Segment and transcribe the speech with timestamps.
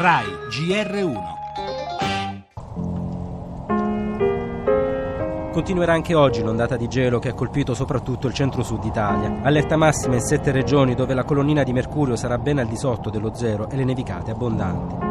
[0.00, 1.12] RAI GR1
[5.52, 9.40] Continuerà anche oggi l'ondata di gelo che ha colpito soprattutto il centro-sud Italia.
[9.42, 13.10] Allerta massima in sette regioni dove la colonnina di mercurio sarà ben al di sotto
[13.10, 15.09] dello zero e le nevicate abbondanti.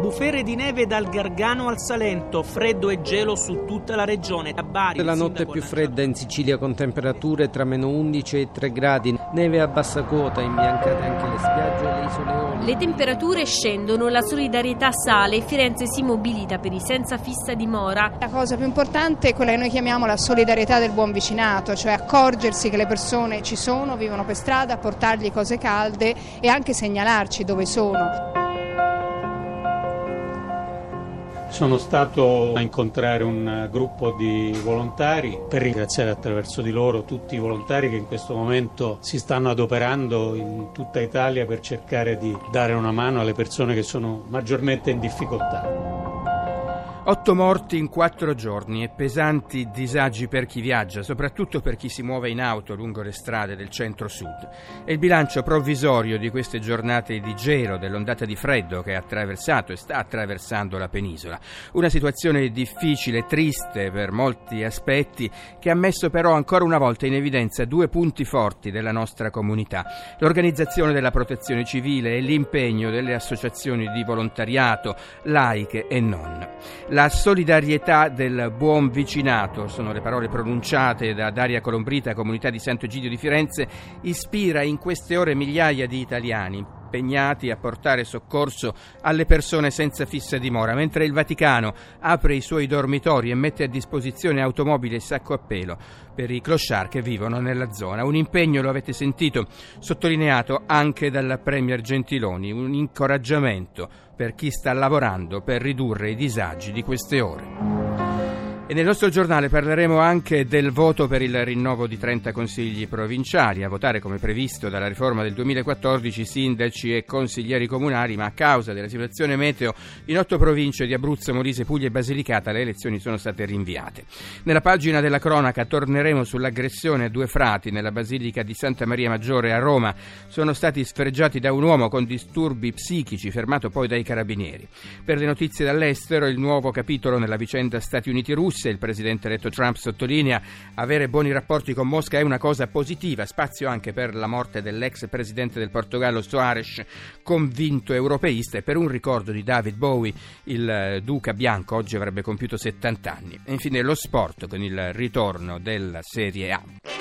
[0.00, 4.54] Bufere di neve dal Gargano al Salento, freddo e gelo su tutta la regione.
[4.56, 8.72] A Bari, la notte più fredda in Sicilia con temperature tra meno 11 e 3
[8.72, 12.64] gradi, neve a bassa quota, imbiancate anche le spiagge e le isole Eolie.
[12.64, 18.10] Le temperature scendono, la solidarietà sale, Firenze si mobilita per i senza fissa dimora.
[18.18, 21.92] La cosa più importante è quella che noi chiamiamo la solidarietà del buon vicinato, cioè
[21.92, 27.44] accorgersi che le persone ci sono, vivono per strada, portargli cose calde e anche segnalarci
[27.44, 28.39] dove sono.
[31.50, 37.38] Sono stato a incontrare un gruppo di volontari per ringraziare attraverso di loro tutti i
[37.38, 42.72] volontari che in questo momento si stanno adoperando in tutta Italia per cercare di dare
[42.72, 45.99] una mano alle persone che sono maggiormente in difficoltà.
[47.02, 52.02] Otto morti in quattro giorni e pesanti disagi per chi viaggia, soprattutto per chi si
[52.02, 54.84] muove in auto lungo le strade del centro-sud.
[54.84, 59.72] È il bilancio provvisorio di queste giornate di gelo, dell'ondata di freddo che ha attraversato
[59.72, 61.40] e sta attraversando la penisola.
[61.72, 65.28] Una situazione difficile, triste per molti aspetti,
[65.58, 69.84] che ha messo però ancora una volta in evidenza due punti forti della nostra comunità.
[70.18, 76.46] L'organizzazione della protezione civile e l'impegno delle associazioni di volontariato, laiche e non.
[76.92, 83.08] La solidarietà del buon vicinato, sono le parole pronunciate da Daria Colombrita, comunità di Sant'Egidio
[83.08, 83.68] di Firenze,
[84.02, 90.38] ispira in queste ore migliaia di italiani impegnati a portare soccorso alle persone senza fissa
[90.38, 95.34] dimora, mentre il Vaticano apre i suoi dormitori e mette a disposizione automobili e sacco
[95.34, 95.78] a pelo
[96.12, 98.04] per i clochard che vivono nella zona.
[98.04, 99.46] Un impegno, lo avete sentito,
[99.78, 106.72] sottolineato anche dal Premier Gentiloni, un incoraggiamento per chi sta lavorando per ridurre i disagi
[106.72, 107.69] di queste ore.
[108.70, 113.64] E nel nostro giornale parleremo anche del voto per il rinnovo di 30 consigli provinciali,
[113.64, 118.72] a votare come previsto dalla riforma del 2014 sindaci e consiglieri comunali, ma a causa
[118.72, 123.16] della situazione meteo in otto province di Abruzzo, Molise, Puglia e Basilicata le elezioni sono
[123.16, 124.04] state rinviate.
[124.44, 129.52] Nella pagina della cronaca torneremo sull'aggressione a due frati nella Basilica di Santa Maria Maggiore
[129.52, 129.92] a Roma.
[130.28, 134.68] Sono stati sfregiati da un uomo con disturbi psichici, fermato poi dai carabinieri.
[135.04, 139.76] Per le notizie dall'estero, il nuovo capitolo nella vicenda Stati Uniti-Russia il presidente eletto Trump
[139.76, 140.42] sottolinea
[140.74, 145.08] avere buoni rapporti con Mosca è una cosa positiva, spazio anche per la morte dell'ex
[145.08, 146.84] presidente del Portogallo Soares,
[147.22, 150.12] convinto europeista e per un ricordo di David Bowie,
[150.44, 153.40] il eh, duca bianco oggi avrebbe compiuto 70 anni.
[153.44, 156.99] E infine lo sport con il ritorno della Serie A.